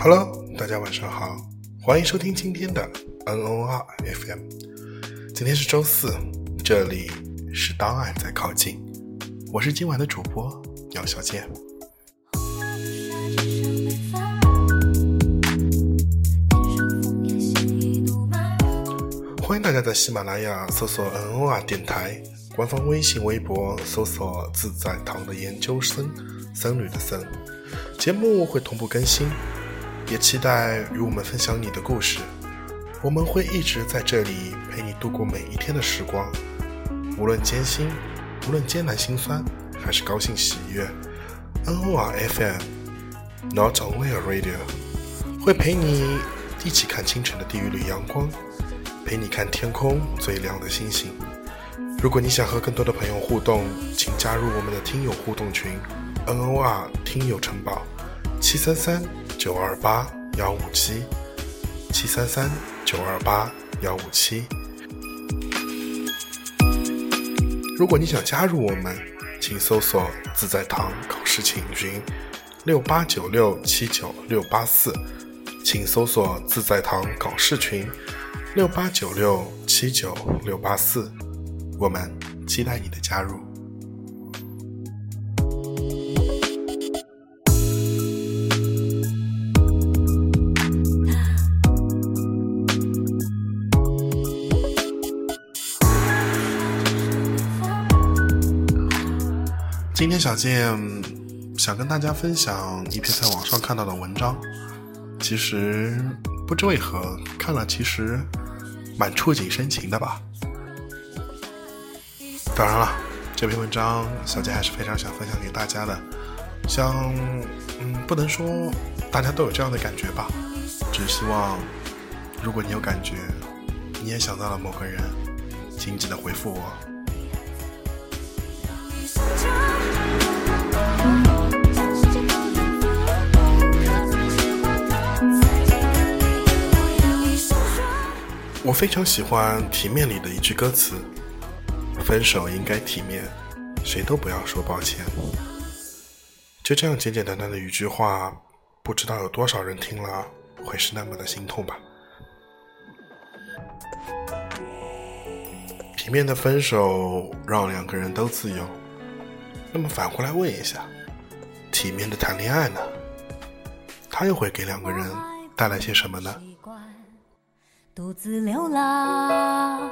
[0.00, 1.36] Hello，大家晚上好，
[1.80, 2.82] 欢迎收听今天的
[3.26, 4.40] N O R F M。
[5.32, 6.12] 今天是周四，
[6.64, 7.08] 这里
[7.60, 8.80] 是档案在靠近，
[9.52, 11.42] 我是今晚的主播杨小健。
[19.42, 22.22] 欢迎大家在喜马拉雅搜索 N O R 电台，
[22.54, 26.08] 官方微信、微博搜索“自在堂的研究生”，
[26.54, 27.20] 僧侣的僧，
[27.98, 29.26] 节目会同步更新。
[30.08, 32.20] 也期待与我们分享你的故事，
[33.02, 36.24] 我们会一直在这里陪你度过每一天的时光，
[37.18, 37.90] 无论艰辛，
[38.46, 39.44] 无论艰难心酸，
[39.84, 40.88] 还是高兴喜悦。
[41.66, 44.58] N O R F M，Not Only a Radio，
[45.44, 46.18] 会陪你
[46.64, 48.28] 一起看清晨的第一缕阳光，
[49.04, 51.12] 陪你看天空最亮的星星。
[52.00, 53.64] 如果你想和更多的朋友互动，
[53.96, 55.72] 请加入我们的听友互动群
[56.26, 57.82] N O R 听友城堡
[58.40, 59.02] 七三三。
[59.38, 60.04] 九二八
[60.36, 61.04] 幺五七
[61.92, 62.50] 七三三
[62.84, 63.48] 九二八
[63.82, 64.42] 幺五七。
[67.78, 68.92] 如果你想加入我们，
[69.40, 72.02] 请搜索“自在堂考试请群”
[72.66, 74.92] 六八九六七九六八四，
[75.64, 77.88] 请搜索“自在堂考试群”
[78.56, 80.12] 六八九六七九
[80.44, 81.08] 六八四，
[81.78, 82.12] 我们
[82.48, 83.47] 期待你的加入。
[99.98, 100.78] 今天小健
[101.56, 104.40] 想跟大家分享一篇在网上看到的文章，
[105.18, 106.00] 其实
[106.46, 108.16] 不知为何看了其实
[108.96, 110.22] 蛮触景生情的吧。
[112.54, 112.92] 当然了，
[113.34, 116.00] 这篇文章小健还是非常想分享给大家的，
[116.68, 117.12] 想
[117.80, 118.72] 嗯不能说
[119.10, 120.28] 大家都有这样的感觉吧，
[120.92, 121.58] 只希望
[122.40, 123.16] 如果你有感觉，
[124.00, 125.02] 你也想到了某个人，
[125.76, 126.72] 请记得回复我。
[138.68, 140.96] 我非常喜欢《体面》里的一句歌词
[142.04, 143.24] ：“分手应该体面，
[143.82, 145.06] 谁都不要说抱歉。”
[146.62, 148.30] 就这样简简单单的一句话，
[148.82, 150.22] 不知道有多少人听了
[150.62, 151.78] 会是那么的心痛吧。
[155.96, 158.68] 体面的分手让两个人都自由，
[159.72, 160.84] 那么反过来问一下，
[161.72, 162.80] 体面的谈恋爱呢？
[164.10, 165.10] 他又会给两个人
[165.56, 166.42] 带来些什么呢？
[167.98, 169.90] 独自流浪，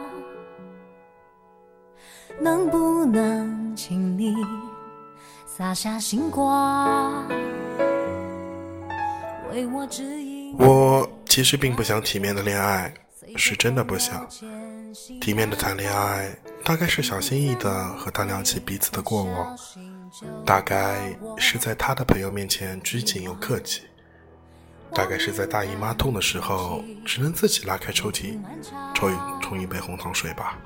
[2.41, 4.33] 能不能请你
[5.45, 7.27] 洒下星光，
[10.57, 12.95] 我其实并不想体面的恋爱，
[13.35, 14.25] 是真的不想。
[15.21, 16.33] 体面的谈恋爱，
[16.65, 19.59] 大概是小心翼翼的和他聊起彼此的过往，
[20.45, 23.83] 大概是在他的朋友面前拘谨又客气。
[24.97, 28.39] 大概是在大姨妈痛的时候，只能自己拉开抽屉，
[28.95, 30.57] 冲一冲一杯红糖水吧。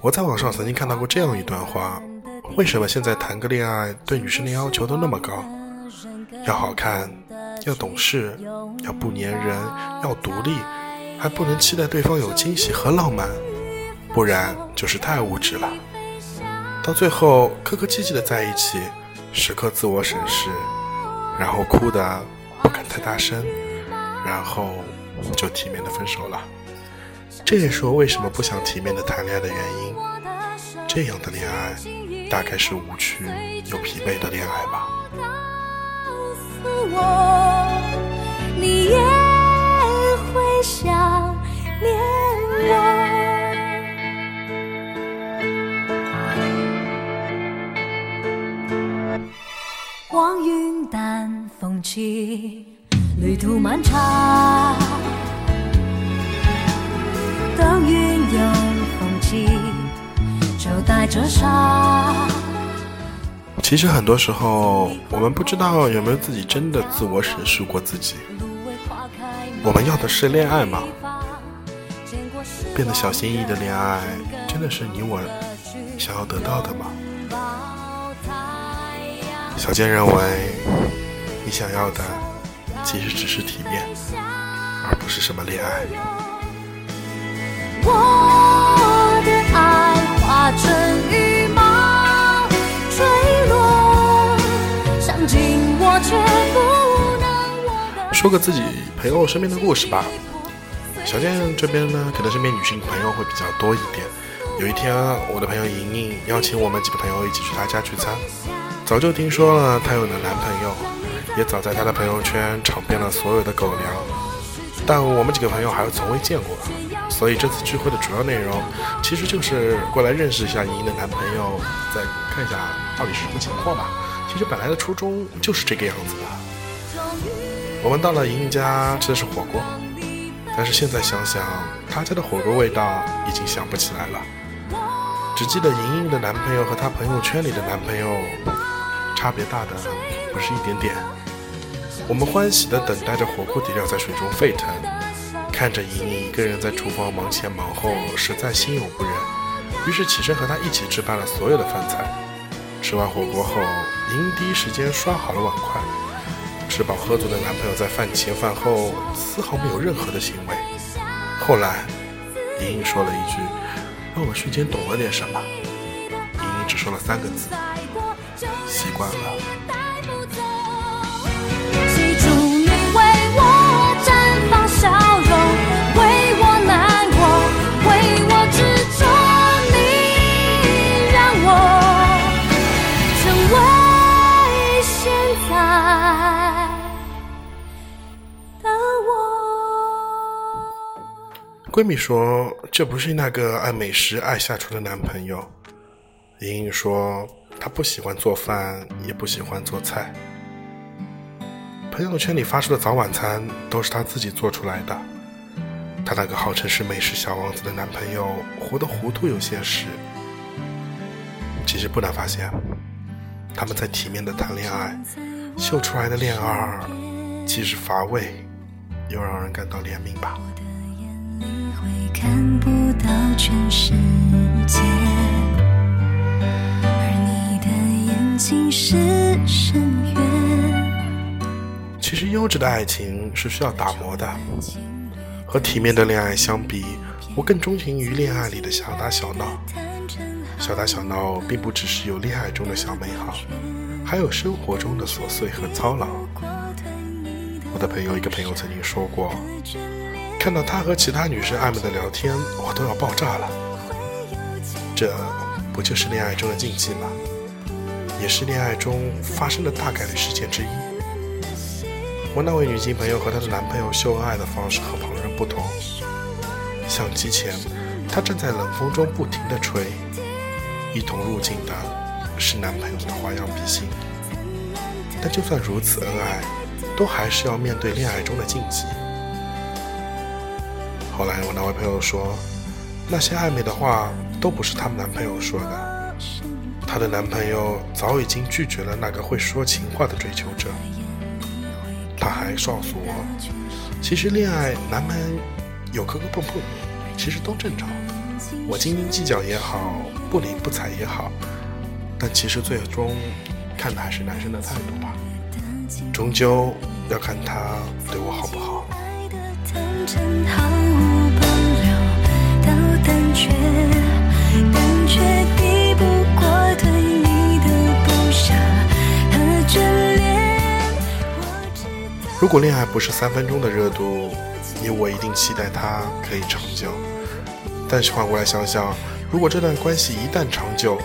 [0.00, 2.00] 我在网上曾经看到过这样一段话：
[2.56, 5.44] 为什么现在谈个恋爱对女生的要求都那么高？
[6.46, 7.10] 要好看，
[7.66, 8.38] 要懂事，
[8.84, 9.58] 要不粘人，
[10.04, 10.54] 要独立。
[11.18, 13.28] 还不能期待对方有惊喜和浪漫，
[14.12, 15.68] 不然就是太物质了。
[16.82, 18.78] 到最后客客气气的在一起，
[19.32, 20.50] 时刻自我审视，
[21.38, 22.22] 然后哭的
[22.62, 23.42] 不敢太大声，
[24.24, 24.74] 然后
[25.34, 26.40] 就体面的分手了。
[27.44, 29.94] 这也是我为什么不想体面的谈恋爱的原因。
[30.86, 31.74] 这样的恋爱，
[32.30, 33.24] 大概是无趣
[33.64, 34.88] 又疲惫的恋爱吧。
[35.16, 36.96] 告诉我
[38.56, 38.98] 你也
[40.32, 40.93] 会想。
[50.10, 52.64] 望云淡风轻，
[53.20, 54.76] 旅途漫长。
[57.56, 58.52] 等云有
[58.98, 59.48] 风起，
[60.58, 62.14] 就带着伤。
[63.62, 68.14] 其实很多时候，我们不知道有没有自己真的自我审视过自己。
[69.64, 70.82] 我们要的是恋爱吗？
[72.74, 74.00] 变得小心翼翼的恋爱，
[74.48, 75.20] 真的是你我
[75.96, 76.86] 想要得到的吗？
[79.56, 80.12] 小健认为，
[81.44, 82.02] 你想要的
[82.82, 85.86] 其实只是体面，而不是什么恋爱。
[87.84, 87.92] 我
[89.24, 90.66] 的爱化成
[91.12, 92.48] 羽毛
[92.90, 93.06] 坠
[93.48, 94.36] 落，
[95.00, 96.10] 想紧握却
[96.52, 96.58] 不
[97.22, 97.30] 能
[97.66, 98.60] 握说个自己
[99.00, 100.04] 朋友身边的故事吧。
[101.04, 104.06] 小健这边呢，可能身边女性朋友会比较多一点。
[104.58, 104.94] 有一天，
[105.32, 108.14] 我的朋友莹莹邀请我们几个朋友一起去她家聚餐。
[108.86, 110.74] 早就听说了她有了男朋友，
[111.36, 113.92] 也早在她的朋友圈尝遍了所有的狗粮，
[114.86, 116.56] 但我们几个朋友还是从未见过。
[117.10, 118.62] 所以这次聚会的主要内容，
[119.02, 121.60] 其实就是过来认识一下莹莹的男朋友，
[121.94, 122.00] 再
[122.34, 122.56] 看一下
[122.98, 123.90] 到底是什么情况吧。
[124.32, 127.00] 其实本来的初衷就是这个样子的。
[127.82, 129.60] 我们到了莹莹家吃的是火锅，
[130.56, 131.42] 但是现在想想，
[131.90, 134.20] 他家的火锅味道已经想不起来了，
[135.36, 138.06] 只记得莹莹的男朋友和她朋友圈里的男朋友。
[139.16, 139.70] 差别大的
[140.34, 140.94] 不是一点点。
[142.06, 144.68] 我们欢喜地等待着火锅底料在水中沸腾，
[145.50, 149.12] 看着莹莹一个人在厨房忙前忙后，实在心有不忍。
[149.88, 152.04] 于是起身和她一起置办了所有的饭菜。
[152.82, 153.54] 吃完火锅后，
[154.12, 155.80] 莹莹第一时间刷好了碗筷。
[156.76, 160.56] 吃饱喝足的男朋友在饭前饭后丝毫没有任何的行为。
[161.38, 161.84] 后来，
[162.60, 163.36] 莹莹说了一句，
[164.12, 165.40] 让我瞬间懂了点什么。
[166.10, 167.48] 莹莹只说了三个字。
[168.66, 169.63] 习惯了。
[191.74, 195.44] 闺蜜说：“这不是那个爱美食、爱下厨的男朋友。”
[196.38, 197.26] 莹莹说。
[197.58, 200.12] 她不喜欢做饭，也不喜欢做菜。
[201.90, 204.96] 朋友圈里发出的早晚餐都是她自己做出来的。
[206.04, 208.28] 她那个号称是美食小王子的男朋友，
[208.60, 209.86] 活得糊涂有些时。
[211.66, 212.50] 其实不难发现，
[213.54, 214.96] 他们在体面的谈恋爱，
[215.56, 216.80] 秀出来的恋爱，
[217.46, 218.44] 既是乏味，
[219.08, 220.38] 又让人感到怜悯吧。
[222.12, 222.70] 看不
[223.02, 223.92] 到全世
[224.66, 224.80] 界。
[232.00, 234.28] 其实优质的爱情是需要打磨的，
[235.46, 236.84] 和体面的恋爱相比，
[237.34, 239.46] 我更钟情于恋爱里的小打小闹。
[240.58, 243.34] 小打小闹并不只是有恋爱中的小美好，
[244.04, 246.06] 还有生活中的琐碎和操劳。
[247.72, 249.34] 我的朋友一个朋友曾经说过，
[250.44, 253.48] 看到他和其他女生暧昧的聊天，我都要爆炸了。
[254.94, 255.10] 这
[255.72, 257.08] 不就是恋爱中的禁忌吗？
[258.20, 260.66] 也是恋爱中发生的大概率事件之一。
[262.34, 265.64] 我那位女性朋友和她的男朋友秀恩爱的方式和旁人不同。
[266.86, 267.54] 相机前，
[268.06, 269.86] 她站在冷风中不停地吹，
[270.92, 271.72] 一同入镜的
[272.38, 273.84] 是男朋友的花样笔芯。
[275.22, 276.42] 但就算如此恩爱，
[276.98, 278.84] 都还是要面对恋爱中的禁忌。
[281.16, 282.36] 后来我那位朋友说，
[283.08, 286.14] 那些暧昧的话都不是他们男朋友说的。
[286.86, 290.68] 她的男朋友早已经拒绝了那个会说情话的追求者。
[292.16, 293.14] 他还告诉我，
[294.02, 295.16] 其实恋爱难免
[295.92, 296.60] 有磕磕碰碰，
[297.16, 297.88] 其实都正常。
[298.66, 299.78] 我斤斤计较也好，
[300.30, 301.30] 不理不睬也好，
[302.18, 303.14] 但其实最终
[303.76, 305.14] 看的还是男生的态度吧。
[306.12, 306.74] 终究
[307.08, 307.76] 要看他
[308.10, 308.73] 对我好不好。
[322.40, 324.30] 如果恋爱不是三分钟的热度，
[324.82, 326.88] 你我一定期待它可以长久。
[327.88, 328.94] 但是换过来想想，
[329.32, 330.98] 如果这段关系一旦长久，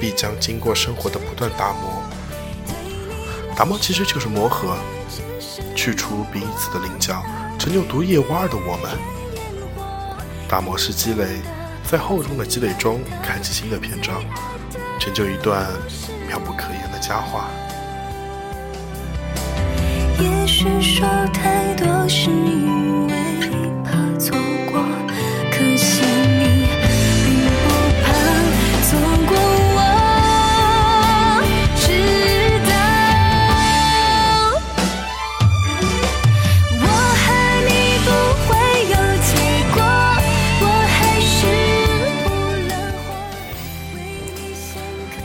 [0.00, 2.02] 必将经过生活的不断打磨。
[3.54, 4.76] 打磨其实就是磨合，
[5.76, 7.22] 去除彼此的棱角，
[7.62, 8.90] 成就独一无二的我们。
[10.48, 11.40] 打磨式积累，
[11.88, 14.24] 在厚重的积累中开启新的篇章，
[14.98, 15.64] 成就一段
[16.26, 17.48] 妙不可言的佳话。
[20.18, 22.30] 也许说太多是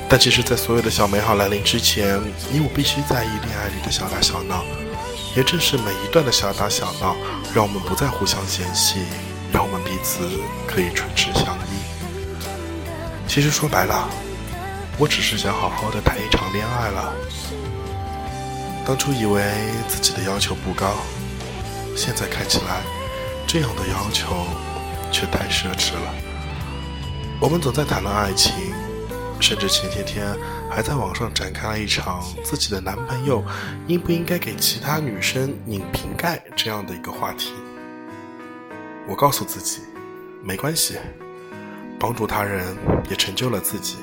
[0.10, 4.64] 但其实，在所有的小美好来临之前，你我必须在意恋爱里的小打小闹。
[5.36, 7.16] 也正是每一段的小打小闹，
[7.54, 9.02] 让我们不再互相嫌弃，
[9.52, 10.28] 让我们彼此
[10.66, 12.48] 可以唇齿相依。
[13.28, 14.10] 其实说白了，
[14.98, 17.14] 我只是想好好的谈一场恋爱了。
[18.84, 19.44] 当初以为
[19.88, 20.96] 自己的要求不高，
[21.96, 22.82] 现在看起来，
[23.46, 24.48] 这样的要求
[25.12, 26.16] 却太奢侈了。
[27.40, 28.54] 我们总在谈论爱情，
[29.40, 30.36] 甚至前些天
[30.70, 33.44] 还在网上展开了一场自己的男朋友
[33.88, 37.54] 应不应该给其他女生拧瓶盖这样的一个话题。
[39.08, 39.82] 我告诉自己，
[40.44, 40.98] 没关系，
[42.00, 42.76] 帮助他人
[43.10, 43.96] 也成就了自己，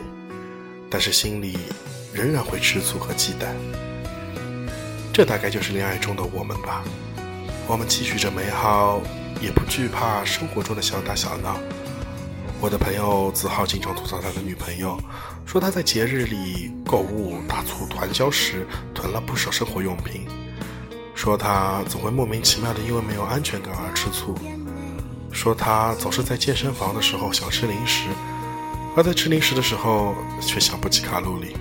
[0.89, 1.59] 但是心里
[2.13, 3.47] 仍然会吃醋和忌惮。
[5.13, 6.83] 这大概就是恋爱中的我们吧。
[7.67, 9.01] 我们期许着美好，
[9.41, 11.59] 也不惧怕生活中的小打小闹。
[12.65, 14.99] 我的朋友子浩经常吐槽他的女朋友，
[15.45, 20.27] 说他在节日里购物大促团销时囤了不少生活用品，
[21.15, 24.35] 说他总会莫名其妙的因为没有安全感而吃醋，
[25.31, 28.09] 说他总是在健身房的时候想吃零食，
[28.97, 31.55] 而在吃零食的时候却想不起卡路里。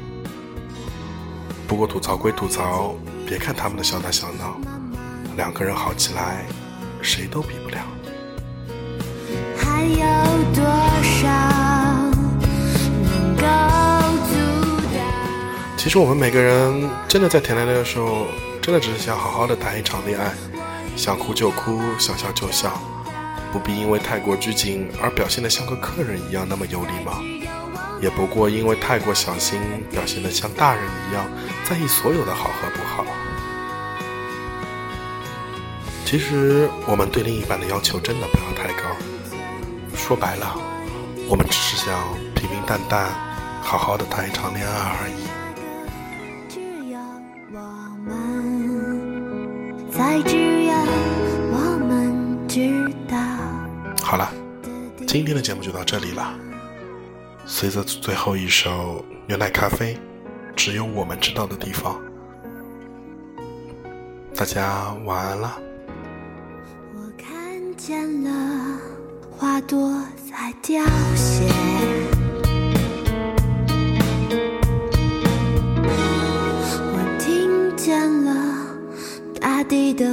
[1.67, 2.95] 不过吐槽归吐槽。
[3.25, 4.57] 别看他们的小打小闹，
[5.35, 6.45] 两个人好起来，
[7.01, 7.79] 谁都比不了。
[9.83, 9.95] 还有
[10.53, 10.63] 多
[11.03, 11.27] 少？
[15.75, 18.27] 其实我们每个人真的在谈恋爱的时候，
[18.61, 20.33] 真的只是想好好的谈一场恋爱，
[20.95, 22.79] 想哭就哭，想笑就笑，
[23.51, 27.21] 不必因为太过拘谨而表现的像个客人一样那么有礼貌，
[28.01, 29.59] 也不过因为太过小心，
[29.91, 31.25] 表现的像大人一样
[31.65, 33.05] 在意所有的好和不好。
[36.05, 38.83] 其实，我们对另一半的要求真的不要太高。
[40.05, 40.59] 说白了，
[41.29, 43.09] 我们只是想平平淡淡、
[43.61, 45.13] 好好的谈一场恋爱而已。
[46.49, 46.99] 只有
[47.53, 47.61] 我
[48.03, 50.73] 们，才只有
[51.53, 53.15] 我们知道。
[54.03, 54.29] 好了，
[55.07, 56.33] 今天的节目就到这里了。
[57.45, 59.97] 随着最后一首牛奶咖啡，
[60.53, 61.95] 只有我们知道的地方。
[64.35, 65.57] 大家晚安了。
[66.93, 68.77] 我看见了
[69.37, 69.91] 花朵
[70.29, 70.83] 在凋
[71.15, 71.43] 谢，
[76.91, 78.31] 我听见了
[79.39, 80.05] 大地的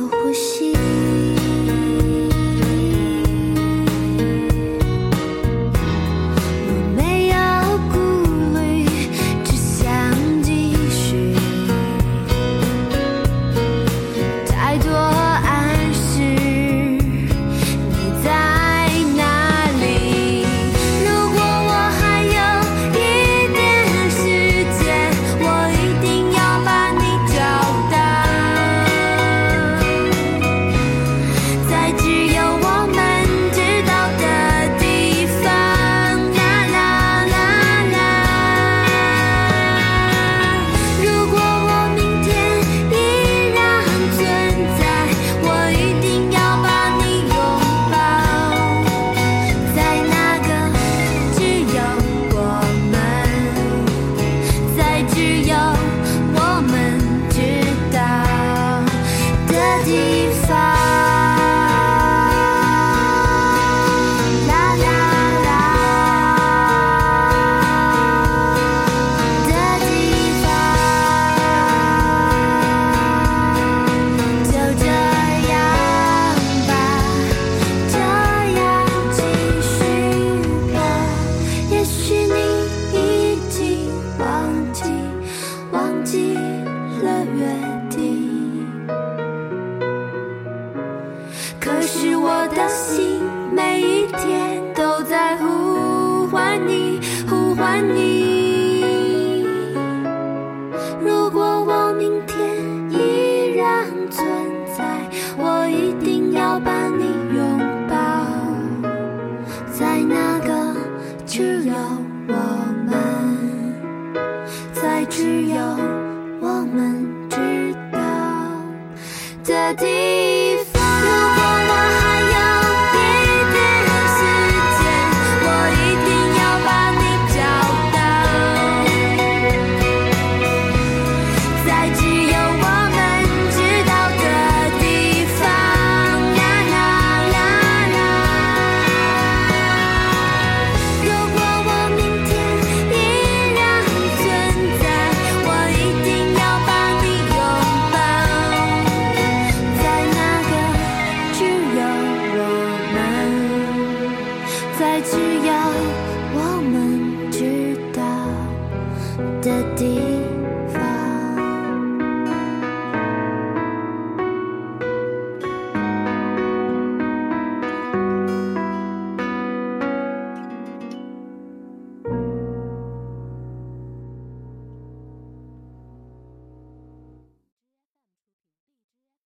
[91.61, 93.21] 可是我的心
[93.53, 96.99] 每一天都在呼唤你，
[97.29, 99.45] 呼唤你。
[101.01, 102.41] 如果我明天
[102.91, 104.27] 依然存
[104.77, 107.05] 在，我一定要把你
[107.37, 107.95] 拥抱，
[109.71, 110.75] 在那个
[111.27, 111.75] 只有
[112.27, 112.35] 我
[112.87, 112.95] 们，
[114.73, 115.61] 在只有
[116.41, 117.99] 我们知道
[119.45, 119.85] 的地
[120.25, 120.30] 方。